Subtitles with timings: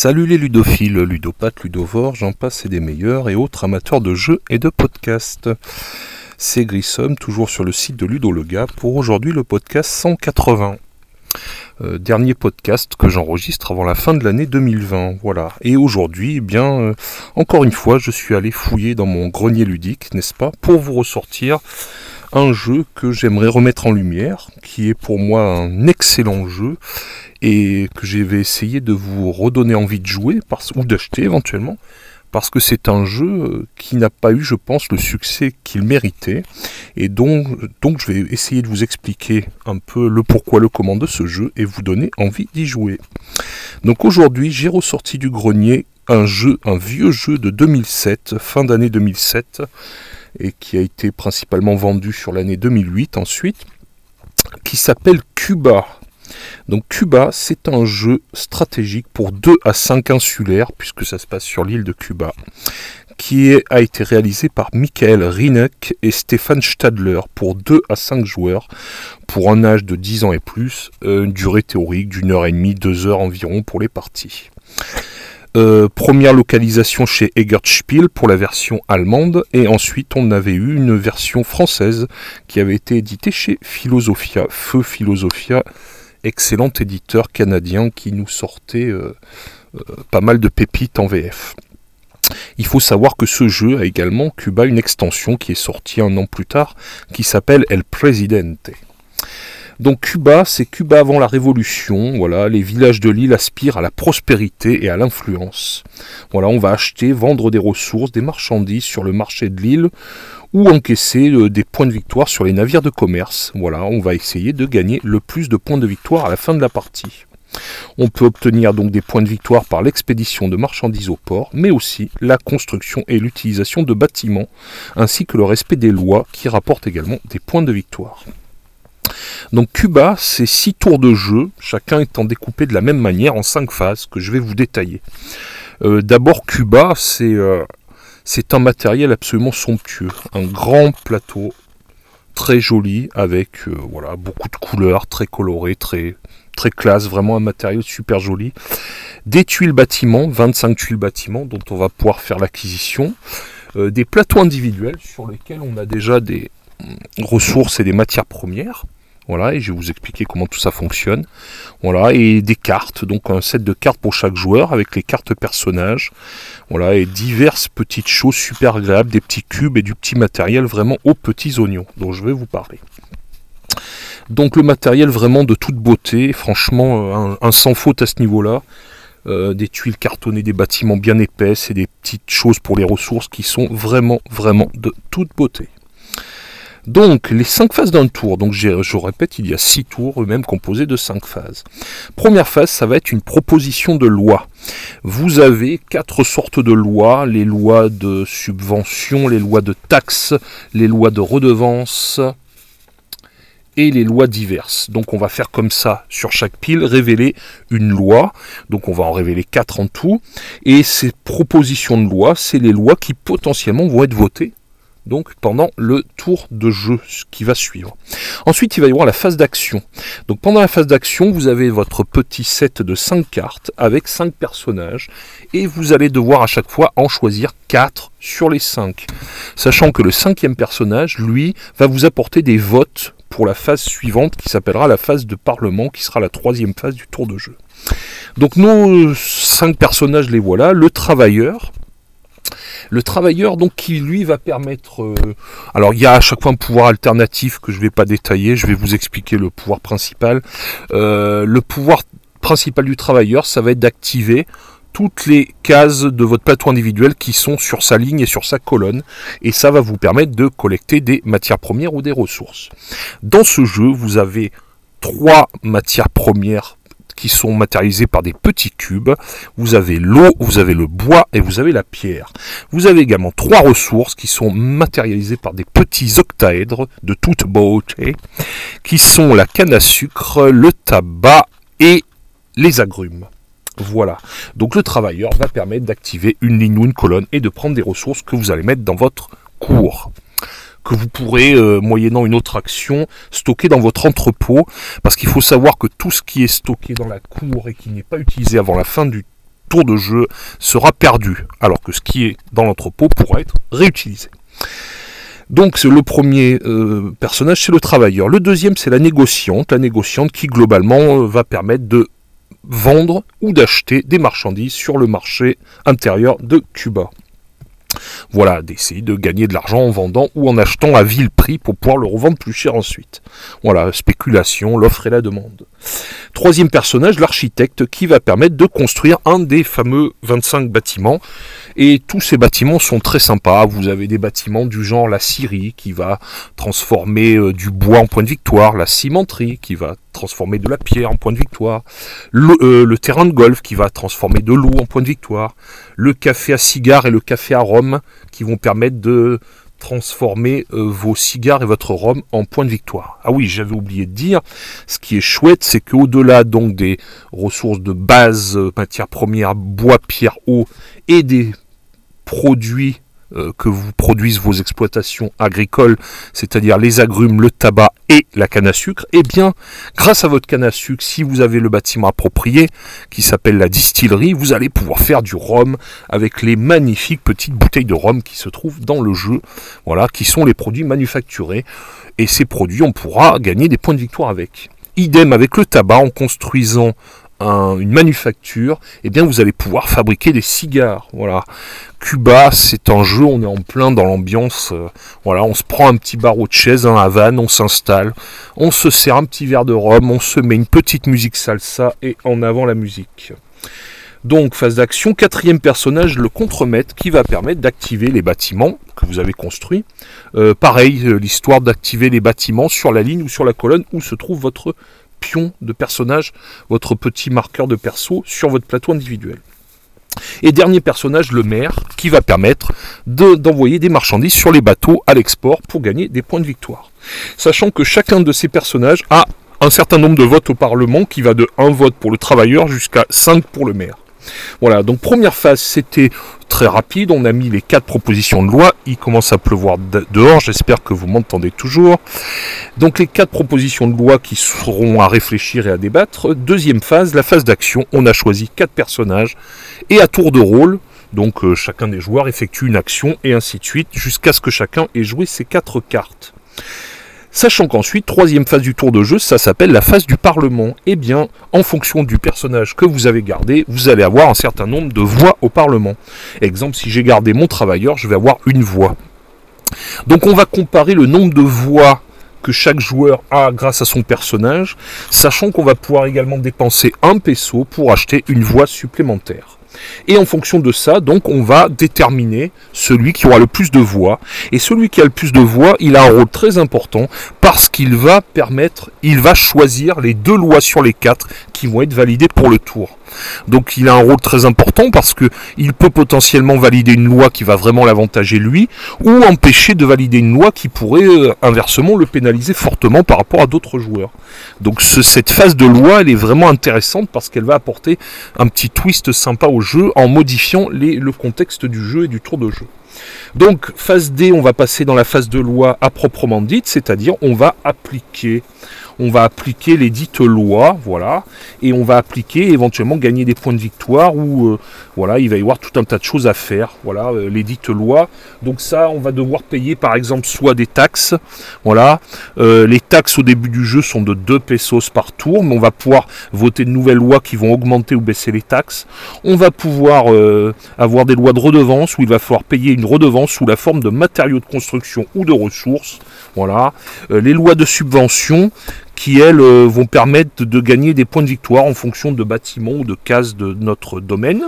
[0.00, 4.40] Salut les ludophiles, ludopathes, ludovores, j'en passe et des meilleurs et autres amateurs de jeux
[4.48, 5.50] et de podcasts.
[6.36, 10.76] C'est Grissom, toujours sur le site de Ludolega, pour aujourd'hui le podcast 180.
[11.80, 15.16] Euh, dernier podcast que j'enregistre avant la fin de l'année 2020.
[15.20, 15.48] Voilà.
[15.62, 16.94] Et aujourd'hui, eh bien, euh,
[17.34, 20.94] encore une fois, je suis allé fouiller dans mon grenier ludique, n'est-ce pas, pour vous
[20.94, 21.58] ressortir
[22.32, 26.76] un jeu que j'aimerais remettre en lumière, qui est pour moi un excellent jeu
[27.42, 30.40] et que je vais essayer de vous redonner envie de jouer
[30.76, 31.78] ou d'acheter éventuellement
[32.30, 35.82] parce que c'est un jeu euh, qui n'a pas eu, je pense, le succès qu'il
[35.82, 36.42] méritait.
[36.96, 37.46] Et donc,
[37.80, 41.26] donc je vais essayer de vous expliquer un peu le pourquoi, le comment de ce
[41.26, 42.98] jeu et vous donner envie d'y jouer.
[43.84, 48.88] Donc aujourd'hui, j'ai ressorti du grenier un jeu, un vieux jeu de 2007, fin d'année
[48.88, 49.62] 2007,
[50.40, 53.64] et qui a été principalement vendu sur l'année 2008 ensuite,
[54.64, 55.86] qui s'appelle Cuba.
[56.68, 61.44] Donc Cuba, c'est un jeu stratégique pour 2 à 5 insulaires, puisque ça se passe
[61.44, 62.32] sur l'île de Cuba,
[63.16, 68.68] qui a été réalisé par Michael Rinek et Stéphane Stadler pour 2 à 5 joueurs,
[69.26, 72.52] pour un âge de 10 ans et plus, euh, une durée théorique d'une heure et
[72.52, 74.50] demie, deux heures environ pour les parties.
[75.56, 77.32] Euh, première localisation chez
[77.64, 82.06] Spiel pour la version allemande et ensuite on avait eu une version française
[82.48, 85.64] qui avait été éditée chez Philosophia, Feu Philosophia
[86.24, 89.14] excellent éditeur canadien qui nous sortait euh,
[89.74, 89.80] euh,
[90.10, 91.54] pas mal de pépites en VF.
[92.58, 96.14] Il faut savoir que ce jeu a également Cuba une extension qui est sortie un
[96.18, 96.76] an plus tard
[97.12, 98.70] qui s'appelle El Presidente.
[99.80, 102.16] Donc Cuba, c'est Cuba avant la révolution.
[102.16, 105.84] Voilà, les villages de l'île aspirent à la prospérité et à l'influence.
[106.32, 109.88] Voilà, on va acheter, vendre des ressources, des marchandises sur le marché de l'île
[110.52, 113.52] ou encaisser euh, des points de victoire sur les navires de commerce.
[113.54, 116.54] Voilà, on va essayer de gagner le plus de points de victoire à la fin
[116.54, 117.24] de la partie.
[117.98, 121.70] On peut obtenir donc des points de victoire par l'expédition de marchandises au port, mais
[121.70, 124.48] aussi la construction et l'utilisation de bâtiments,
[124.96, 128.24] ainsi que le respect des lois qui rapportent également des points de victoire.
[129.52, 133.42] Donc Cuba, c'est six tours de jeu, chacun étant découpé de la même manière en
[133.42, 135.00] cinq phases que je vais vous détailler.
[135.82, 137.64] Euh, d'abord Cuba, c'est euh,
[138.24, 141.54] c'est un matériel absolument somptueux, un grand plateau
[142.34, 146.16] très joli avec euh, voilà beaucoup de couleurs, très coloré, très
[146.56, 148.52] très classe, vraiment un matériau super joli.
[149.26, 153.14] Des tuiles bâtiments, 25 tuiles bâtiments dont on va pouvoir faire l'acquisition.
[153.76, 156.50] Des plateaux individuels sur lesquels on a déjà des
[156.82, 158.86] mm, ressources et des matières premières.
[159.28, 161.26] Voilà, et je vais vous expliquer comment tout ça fonctionne.
[161.82, 165.34] Voilà, et des cartes, donc un set de cartes pour chaque joueur avec les cartes
[165.34, 166.10] personnages.
[166.70, 170.96] Voilà, et diverses petites choses super agréables, des petits cubes et du petit matériel vraiment
[171.04, 172.80] aux petits oignons dont je vais vous parler.
[174.30, 178.62] Donc le matériel vraiment de toute beauté, franchement un, sans faute à ce niveau-là.
[179.26, 183.28] Euh, des tuiles cartonnées, des bâtiments bien épaisses et des petites choses pour les ressources
[183.28, 185.68] qui sont vraiment, vraiment de toute beauté.
[186.88, 190.42] Donc, les cinq phases d'un tour, donc je répète, il y a six tours eux-mêmes
[190.42, 191.62] composés de cinq phases.
[192.16, 194.48] Première phase, ça va être une proposition de loi.
[195.02, 200.32] Vous avez quatre sortes de lois, les lois de subvention, les lois de taxes,
[200.72, 202.22] les lois de redevance
[203.76, 204.88] et les lois diverses.
[204.88, 207.34] Donc on va faire comme ça sur chaque pile, révéler
[207.70, 208.32] une loi.
[208.70, 210.22] Donc on va en révéler quatre en tout.
[210.64, 214.54] Et ces propositions de loi, c'est les lois qui potentiellement vont être votées
[215.08, 217.96] donc pendant le tour de jeu qui va suivre.
[218.46, 219.82] Ensuite, il va y avoir la phase d'action.
[220.28, 224.32] Donc pendant la phase d'action, vous avez votre petit set de 5 cartes avec 5
[224.32, 225.08] personnages
[225.52, 229.06] et vous allez devoir à chaque fois en choisir 4 sur les 5.
[229.56, 234.36] Sachant que le cinquième personnage, lui, va vous apporter des votes pour la phase suivante
[234.36, 237.56] qui s'appellera la phase de parlement qui sera la troisième phase du tour de jeu.
[238.36, 240.72] Donc nos 5 personnages les voilà.
[240.72, 241.72] Le travailleur,
[242.90, 245.02] le travailleur, donc, qui lui va permettre.
[245.02, 245.14] Euh,
[245.74, 248.04] alors, il y a à chaque fois un pouvoir alternatif que je ne vais pas
[248.04, 248.56] détailler.
[248.56, 250.42] Je vais vous expliquer le pouvoir principal.
[250.92, 252.02] Euh, le pouvoir
[252.40, 254.46] principal du travailleur, ça va être d'activer
[254.92, 258.58] toutes les cases de votre plateau individuel qui sont sur sa ligne et sur sa
[258.58, 259.02] colonne.
[259.42, 262.70] Et ça va vous permettre de collecter des matières premières ou des ressources.
[263.22, 264.50] Dans ce jeu, vous avez
[265.00, 266.77] trois matières premières
[267.18, 269.10] qui sont matérialisés par des petits cubes.
[269.56, 272.32] Vous avez l'eau, vous avez le bois et vous avez la pierre.
[272.70, 278.14] Vous avez également trois ressources qui sont matérialisées par des petits octaèdres de toute beauté,
[278.84, 281.46] qui sont la canne à sucre, le tabac
[281.80, 282.04] et
[282.56, 283.26] les agrumes.
[283.78, 284.18] Voilà.
[284.56, 287.82] Donc le travailleur va permettre d'activer une ligne ou une colonne et de prendre des
[287.82, 290.12] ressources que vous allez mettre dans votre cours
[290.84, 294.66] que vous pourrez, euh, moyennant une autre action, stocker dans votre entrepôt.
[295.02, 297.90] Parce qu'il faut savoir que tout ce qui est stocké dans la cour et qui
[297.90, 299.24] n'est pas utilisé avant la fin du
[299.68, 300.26] tour de jeu
[300.58, 301.46] sera perdu.
[301.60, 304.28] Alors que ce qui est dans l'entrepôt pourra être réutilisé.
[305.50, 308.28] Donc le premier euh, personnage, c'est le travailleur.
[308.28, 309.72] Le deuxième, c'est la négociante.
[309.72, 312.08] La négociante qui, globalement, euh, va permettre de
[312.64, 317.10] vendre ou d'acheter des marchandises sur le marché intérieur de Cuba.
[318.30, 321.76] Voilà, d'essayer de gagner de l'argent en vendant ou en achetant à vil prix pour
[321.76, 323.22] pouvoir le revendre plus cher ensuite.
[323.62, 325.66] Voilà, spéculation, l'offre et la demande.
[326.34, 331.20] Troisième personnage, l'architecte, qui va permettre de construire un des fameux 25 bâtiments.
[331.76, 333.66] Et tous ces bâtiments sont très sympas.
[333.66, 336.18] Vous avez des bâtiments du genre la scierie, qui va
[336.56, 340.78] transformer euh, du bois en point de victoire, la cimenterie, qui va transformer de la
[340.78, 341.82] pierre en point de victoire,
[342.32, 345.54] le, euh, le terrain de golf, qui va transformer de l'eau en point de victoire,
[345.96, 348.00] le café à cigare et le café à rhum,
[348.32, 349.38] qui vont permettre de
[349.78, 353.20] transformer euh, vos cigares et votre rhum en point de victoire.
[353.22, 354.40] Ah oui, j'avais oublié de dire,
[354.88, 356.98] ce qui est chouette, c'est qu'au-delà donc des
[357.32, 360.66] ressources de base, euh, matières premières, bois, pierre, eau
[361.06, 361.52] et des
[362.24, 363.00] produits
[363.56, 365.96] que vous produisent vos exploitations agricoles,
[366.32, 369.52] c'est-à-dire les agrumes, le tabac et la canne à sucre, eh bien,
[369.96, 372.68] grâce à votre canne à sucre, si vous avez le bâtiment approprié,
[373.10, 375.76] qui s'appelle la distillerie, vous allez pouvoir faire du rhum
[376.08, 379.40] avec les magnifiques petites bouteilles de rhum qui se trouvent dans le jeu,
[379.84, 381.64] voilà, qui sont les produits manufacturés.
[382.16, 384.70] Et ces produits, on pourra gagner des points de victoire avec.
[384.96, 386.92] Idem avec le tabac en construisant
[387.40, 391.08] une manufacture, eh bien vous allez pouvoir fabriquer des cigares.
[391.12, 391.44] Voilà.
[392.00, 394.70] Cuba, c'est un jeu, on est en plein dans l'ambiance.
[394.72, 394.88] Euh,
[395.24, 398.12] voilà, on se prend un petit barreau de chaise, un Havane, on s'installe,
[398.56, 401.94] on se sert un petit verre de rhum, on se met une petite musique salsa
[402.02, 403.32] et en avant la musique.
[404.24, 409.20] Donc, phase d'action, quatrième personnage, le contremaître, qui va permettre d'activer les bâtiments que vous
[409.20, 409.84] avez construits.
[410.34, 414.00] Euh, pareil, euh, l'histoire d'activer les bâtiments sur la ligne ou sur la colonne où
[414.00, 414.74] se trouve votre
[415.20, 416.32] pion de personnage,
[416.68, 419.38] votre petit marqueur de perso sur votre plateau individuel.
[420.42, 422.72] Et dernier personnage, le maire, qui va permettre
[423.06, 426.90] d'envoyer des marchandises sur les bateaux à l'export pour gagner des points de victoire.
[427.36, 429.26] Sachant que chacun de ces personnages a
[429.60, 432.68] un certain nombre de votes au Parlement qui va de 1 vote pour le travailleur
[432.68, 433.96] jusqu'à 5 pour le maire.
[434.60, 436.10] Voilà, donc première phase, c'était
[436.48, 437.10] très rapide.
[437.10, 438.74] On a mis les quatre propositions de loi.
[438.86, 439.76] Il commence à pleuvoir
[440.10, 440.40] dehors.
[440.40, 441.98] J'espère que vous m'entendez toujours.
[442.76, 446.34] Donc les quatre propositions de loi qui seront à réfléchir et à débattre.
[446.34, 447.86] Deuxième phase, la phase d'action.
[447.92, 449.36] On a choisi quatre personnages
[449.90, 450.78] et à tour de rôle.
[451.12, 454.50] Donc euh, chacun des joueurs effectue une action et ainsi de suite jusqu'à ce que
[454.50, 456.34] chacun ait joué ses quatre cartes.
[457.30, 460.74] Sachant qu'ensuite, troisième phase du tour de jeu, ça s'appelle la phase du Parlement.
[460.86, 464.66] Eh bien, en fonction du personnage que vous avez gardé, vous allez avoir un certain
[464.66, 465.94] nombre de voix au Parlement.
[466.40, 468.96] Exemple, si j'ai gardé mon travailleur, je vais avoir une voix.
[470.06, 472.00] Donc on va comparer le nombre de voix
[472.42, 474.76] que chaque joueur a grâce à son personnage,
[475.10, 479.57] sachant qu'on va pouvoir également dépenser un peso pour acheter une voix supplémentaire.
[480.06, 483.78] Et en fonction de ça, donc, on va déterminer celui qui aura le plus de
[483.78, 484.20] voix.
[484.52, 487.08] Et celui qui a le plus de voix, il a un rôle très important
[487.40, 491.28] parce qu'il va permettre, il va choisir les deux lois sur les quatre
[491.58, 492.96] qui vont être validées pour le tour.
[493.48, 497.30] Donc il a un rôle très important parce que il peut potentiellement valider une loi
[497.30, 498.68] qui va vraiment l'avantager lui,
[499.02, 503.40] ou empêcher de valider une loi qui pourrait euh, inversement le pénaliser fortement par rapport
[503.40, 504.10] à d'autres joueurs.
[504.60, 507.98] Donc cette phase de loi, elle est vraiment intéressante parce qu'elle va apporter
[508.38, 512.38] un petit twist sympa au jeu en modifiant le contexte du jeu et du tour
[512.38, 512.66] de jeu.
[513.34, 517.14] Donc phase D, on va passer dans la phase de loi à proprement dite, c'est-à-dire
[517.20, 518.42] on va appliquer
[518.98, 521.24] on va appliquer les dites lois, voilà,
[521.62, 524.58] et on va appliquer éventuellement gagner des points de victoire ou euh,
[524.96, 527.44] voilà, il va y avoir tout un tas de choses à faire, voilà, euh, les
[527.44, 528.08] dites lois.
[528.42, 531.14] Donc ça, on va devoir payer par exemple soit des taxes,
[531.64, 532.00] voilà,
[532.38, 535.60] euh, les taxes au début du jeu sont de 2 pesos par tour, mais on
[535.60, 538.86] va pouvoir voter de nouvelles lois qui vont augmenter ou baisser les taxes.
[539.24, 540.06] On va pouvoir
[540.78, 543.80] avoir des lois de redevance où il va falloir payer une redevance sous la forme
[543.80, 545.98] de matériaux de construction ou de ressources,
[546.34, 546.72] voilà.
[547.10, 548.50] les lois de subvention
[548.98, 552.72] qui elles euh, vont permettre de gagner des points de victoire en fonction de bâtiments
[552.72, 554.42] ou de cases de notre domaine.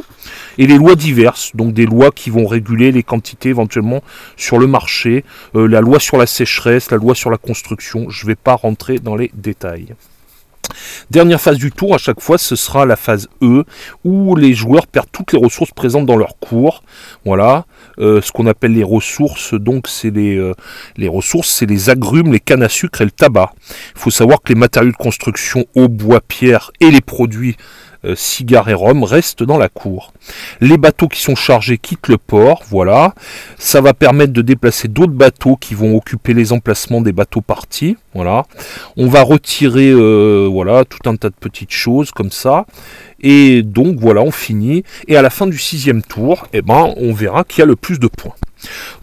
[0.59, 4.03] Et les lois diverses, donc des lois qui vont réguler les quantités éventuellement
[4.37, 8.25] sur le marché, euh, la loi sur la sécheresse, la loi sur la construction, je
[8.25, 9.95] ne vais pas rentrer dans les détails.
[11.11, 13.65] Dernière phase du tour, à chaque fois, ce sera la phase E,
[14.05, 16.83] où les joueurs perdent toutes les ressources présentes dans leur cours.
[17.25, 17.65] Voilà,
[17.99, 20.55] euh, ce qu'on appelle les ressources, donc c'est les, euh,
[20.97, 23.53] les ressources, c'est les agrumes, les cannes à sucre et le tabac.
[23.97, 27.57] Il faut savoir que les matériaux de construction, eau, bois, pierre et les produits
[28.15, 30.13] cigares et rhum restent dans la cour.
[30.61, 33.15] Les bateaux qui sont chargés quittent le port, voilà.
[33.59, 37.97] Ça va permettre de déplacer d'autres bateaux qui vont occuper les emplacements des bateaux partis,
[38.15, 38.45] voilà.
[38.97, 42.67] On va retirer, euh, voilà, tout un tas de petites choses comme ça.
[43.21, 44.83] Et donc voilà, on finit.
[45.07, 47.99] Et à la fin du sixième tour, eh ben, on verra qui a le plus
[47.99, 48.35] de points.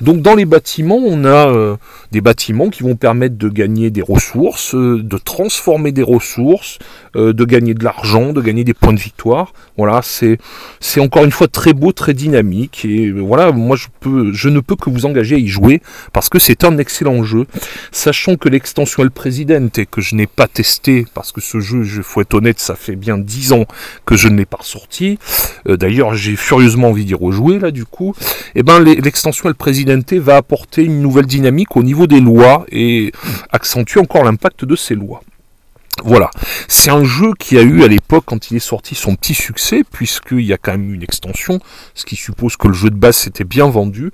[0.02, 1.76] Donc dans les bâtiments, on a euh,
[2.12, 6.80] des bâtiments qui vont permettre de gagner des ressources, euh, de transformer des ressources,
[7.16, 9.54] euh, de gagner de l'argent, de gagner des points de victoire.
[9.78, 10.40] Voilà, c'est
[11.00, 14.76] encore une fois très beau, très dynamique et voilà, moi je peux je ne peux
[14.76, 15.82] que vous engager à y jouer
[16.14, 17.46] parce que c'est un excellent jeu,
[17.92, 22.04] sachant que l'extension El Presidente que je n'ai pas testé parce que ce jeu, il
[22.04, 23.66] faut être honnête, ça fait bien 10 ans
[24.06, 25.20] que je ne l'ai pas ressorti.
[25.66, 28.14] D'ailleurs, j'ai furieusement envie d'y rejouer là du coup.
[28.56, 32.66] Et eh ben l'extension le Presidente va apporter une nouvelle dynamique au niveau des lois
[32.72, 33.12] et
[33.52, 35.22] accentuer encore l'impact de ces lois.
[36.04, 36.30] Voilà,
[36.68, 39.82] c'est un jeu qui a eu à l'époque quand il est sorti son petit succès
[39.92, 41.60] puisqu'il y a quand même eu une extension,
[41.96, 44.12] ce qui suppose que le jeu de base s'était bien vendu.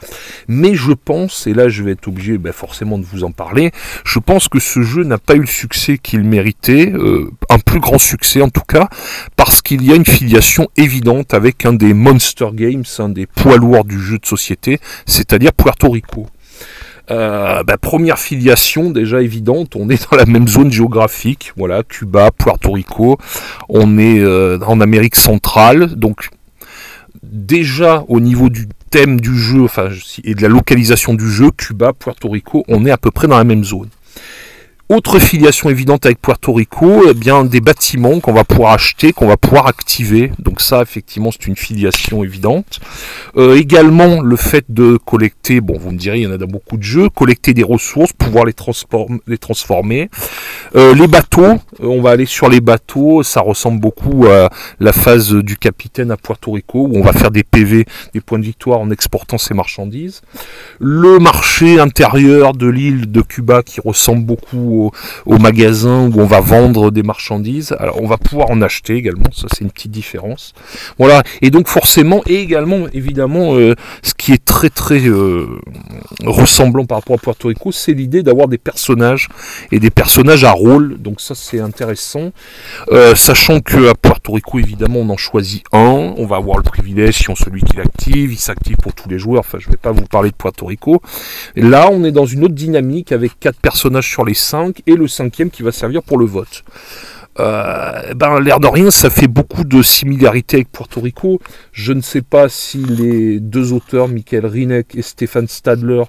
[0.47, 3.71] Mais je pense, et là je vais être obligé ben, forcément de vous en parler,
[4.05, 7.79] je pense que ce jeu n'a pas eu le succès qu'il méritait, euh, un plus
[7.79, 8.87] grand succès en tout cas,
[9.35, 13.57] parce qu'il y a une filiation évidente avec un des Monster Games, un des poids
[13.57, 16.27] lourds du jeu de société, c'est-à-dire Puerto Rico.
[17.11, 22.31] Euh, bah, première filiation déjà évidente, on est dans la même zone géographique, voilà, Cuba,
[22.31, 23.17] Puerto Rico,
[23.67, 26.29] on est euh, en Amérique centrale, donc
[27.21, 29.65] déjà au niveau du thème du jeu,
[30.23, 33.37] et de la localisation du jeu, Cuba, Puerto Rico, on est à peu près dans
[33.37, 33.89] la même zone.
[34.93, 39.25] Autre filiation évidente avec Puerto Rico, eh bien des bâtiments qu'on va pouvoir acheter, qu'on
[39.25, 40.31] va pouvoir activer.
[40.37, 42.79] Donc ça, effectivement, c'est une filiation évidente.
[43.35, 46.45] Euh, également, le fait de collecter, bon, vous me direz, il y en a dans
[46.45, 48.53] beaucoup de jeux, collecter des ressources, pouvoir les,
[49.25, 50.11] les transformer.
[50.75, 54.93] Euh, les bateaux, euh, on va aller sur les bateaux, ça ressemble beaucoup à la
[54.93, 58.45] phase du capitaine à Puerto Rico, où on va faire des PV, des points de
[58.45, 60.21] victoire en exportant ses marchandises.
[60.79, 64.82] Le marché intérieur de l'île de Cuba qui ressemble beaucoup
[65.25, 67.75] au, magasin où on va vendre des marchandises.
[67.79, 70.53] Alors on va pouvoir en acheter également, ça c'est une petite différence.
[70.97, 75.59] Voilà, et donc forcément, et également évidemment, euh, ce qui est très très euh,
[76.25, 79.29] ressemblant par rapport à Puerto Rico, c'est l'idée d'avoir des personnages
[79.71, 80.97] et des personnages à rôle.
[80.99, 82.31] Donc ça c'est intéressant.
[82.91, 86.63] Euh, sachant que à Puerto Rico évidemment on en choisit un, on va avoir le
[86.63, 89.41] privilège si on celui qui l'active, il s'active pour tous les joueurs.
[89.41, 91.01] Enfin je vais pas vous parler de Puerto Rico.
[91.55, 95.07] là on est dans une autre dynamique avec quatre personnages sur les cinq et le
[95.07, 96.63] cinquième qui va servir pour le vote.
[97.39, 101.39] Euh, ben, l'air de rien, ça fait beaucoup de similarités avec Puerto Rico.
[101.71, 106.03] Je ne sais pas si les deux auteurs, Michael Rinek et Stéphane Stadler,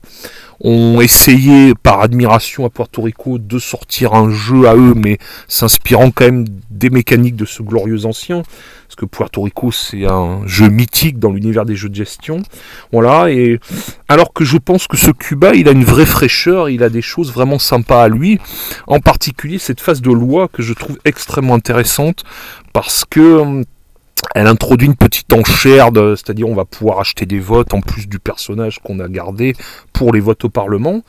[0.61, 5.19] ont essayé par admiration à Puerto Rico de sortir un jeu à eux, mais
[5.49, 6.45] s'inspirant quand même
[6.75, 8.43] des mécaniques de ce glorieux ancien
[8.87, 12.43] parce que Puerto Rico c'est un jeu mythique dans l'univers des jeux de gestion.
[12.93, 13.59] Voilà, et
[14.09, 17.03] alors que je pense que ce Cuba, il a une vraie fraîcheur, il a des
[17.03, 18.39] choses vraiment sympas à lui,
[18.87, 22.25] en particulier cette phase de loi que je trouve extrêmement intéressante
[22.73, 23.65] parce que hum,
[24.35, 28.19] elle introduit une petite enchère, c'est-à-dire on va pouvoir acheter des votes en plus du
[28.19, 29.55] personnage qu'on a gardé
[29.93, 31.03] pour les votes au Parlement.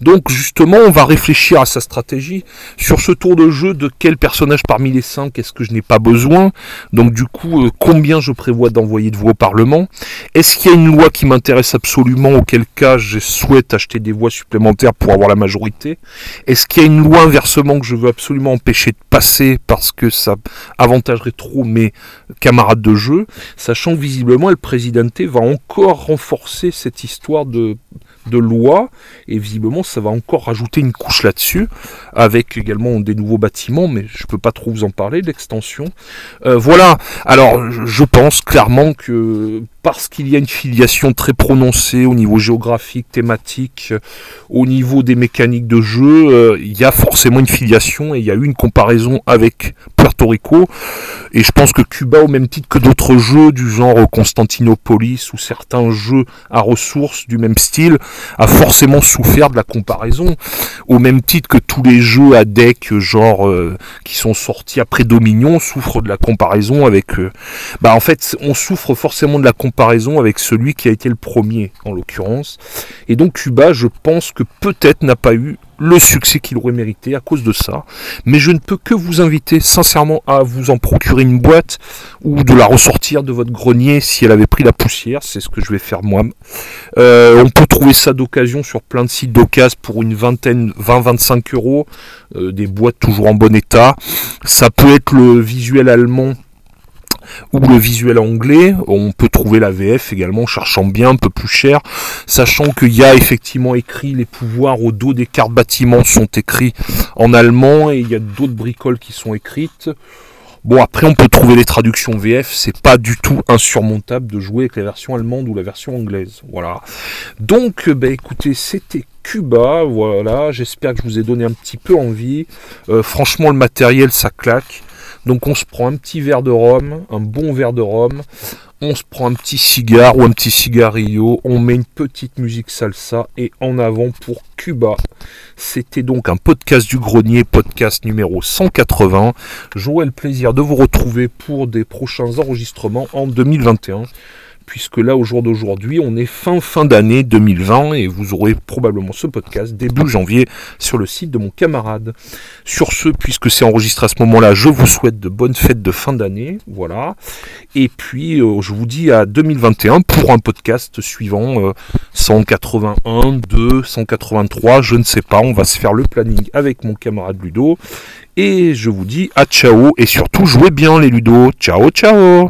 [0.00, 2.44] Donc justement, on va réfléchir à sa stratégie
[2.76, 5.82] sur ce tour de jeu de quel personnage parmi les cinq est-ce que je n'ai
[5.82, 6.52] pas besoin.
[6.92, 9.86] Donc du coup, euh, combien je prévois d'envoyer de voix au Parlement.
[10.34, 14.12] Est-ce qu'il y a une loi qui m'intéresse absolument, auquel cas je souhaite acheter des
[14.12, 15.98] voix supplémentaires pour avoir la majorité
[16.46, 19.92] Est-ce qu'il y a une loi inversement que je veux absolument empêcher de passer parce
[19.92, 20.36] que ça
[20.78, 21.92] avantagerait trop mes
[22.50, 23.26] camarades de jeu,
[23.56, 27.76] sachant visiblement le Presidente va encore renforcer cette histoire de
[28.26, 28.90] de loi,
[29.28, 31.68] et visiblement ça va encore rajouter une couche là-dessus,
[32.12, 35.86] avec également des nouveaux bâtiments, mais je peux pas trop vous en parler, l'extension.
[36.46, 42.04] Euh, voilà, alors je pense clairement que parce qu'il y a une filiation très prononcée
[42.04, 43.94] au niveau géographique, thématique,
[44.50, 48.24] au niveau des mécaniques de jeu, euh, il y a forcément une filiation et il
[48.24, 50.68] y a eu une comparaison avec Puerto Rico.
[51.32, 55.38] Et je pense que Cuba, au même titre que d'autres jeux du genre Constantinopolis ou
[55.38, 57.98] certains jeux à ressources du même style,
[58.38, 60.36] a forcément souffert de la comparaison.
[60.86, 65.04] Au même titre que tous les jeux à deck, genre euh, qui sont sortis après
[65.04, 67.18] Dominion, souffrent de la comparaison avec.
[67.18, 67.30] Euh,
[67.80, 71.08] bah en fait, on souffre forcément de la comparaison comparaison avec celui qui a été
[71.08, 72.58] le premier en l'occurrence.
[73.08, 77.16] Et donc Cuba, je pense que peut-être n'a pas eu le succès qu'il aurait mérité
[77.16, 77.84] à cause de ça.
[78.26, 81.78] Mais je ne peux que vous inviter sincèrement à vous en procurer une boîte
[82.22, 85.20] ou de la ressortir de votre grenier si elle avait pris la poussière.
[85.22, 86.22] C'est ce que je vais faire moi.
[86.98, 91.54] Euh, on peut trouver ça d'occasion sur plein de sites d'occasion pour une vingtaine, 20-25
[91.54, 91.86] euros.
[92.36, 93.96] Euh, des boîtes toujours en bon état.
[94.44, 96.34] Ça peut être le visuel allemand
[97.52, 98.74] ou le visuel anglais.
[98.86, 101.80] On peut trouver la VF également, cherchant bien, un peu plus cher,
[102.26, 106.72] sachant qu'il y a effectivement écrit les pouvoirs au dos des cartes bâtiments sont écrits
[107.16, 109.90] en allemand et il y a d'autres bricoles qui sont écrites.
[110.62, 114.64] Bon après on peut trouver les traductions VF, c'est pas du tout insurmontable de jouer
[114.64, 116.42] avec la version allemande ou la version anglaise.
[116.52, 116.82] Voilà.
[117.38, 121.96] Donc bah écoutez, c'était Cuba, voilà, j'espère que je vous ai donné un petit peu
[121.96, 122.46] envie.
[122.90, 124.82] Euh, franchement le matériel ça claque.
[125.26, 128.22] Donc on se prend un petit verre de rhum, un bon verre de rhum,
[128.80, 132.70] on se prend un petit cigare ou un petit cigarillo, on met une petite musique
[132.70, 134.96] salsa et en avant pour Cuba.
[135.56, 139.34] C'était donc un podcast du grenier, podcast numéro 180.
[139.76, 144.04] J'aurai le plaisir de vous retrouver pour des prochains enregistrements en 2021
[144.66, 149.12] puisque là, au jour d'aujourd'hui, on est fin fin d'année 2020 et vous aurez probablement
[149.12, 150.46] ce podcast début janvier
[150.78, 152.14] sur le site de mon camarade.
[152.64, 155.90] Sur ce, puisque c'est enregistré à ce moment-là, je vous souhaite de bonnes fêtes de
[155.90, 157.16] fin d'année, voilà.
[157.74, 161.72] Et puis, euh, je vous dis à 2021 pour un podcast suivant
[162.12, 166.94] 181, 2, 183, je ne sais pas, on va se faire le planning avec mon
[166.94, 167.78] camarade Ludo.
[168.36, 171.50] Et je vous dis à ciao et surtout jouez bien les Ludo.
[171.58, 172.48] Ciao ciao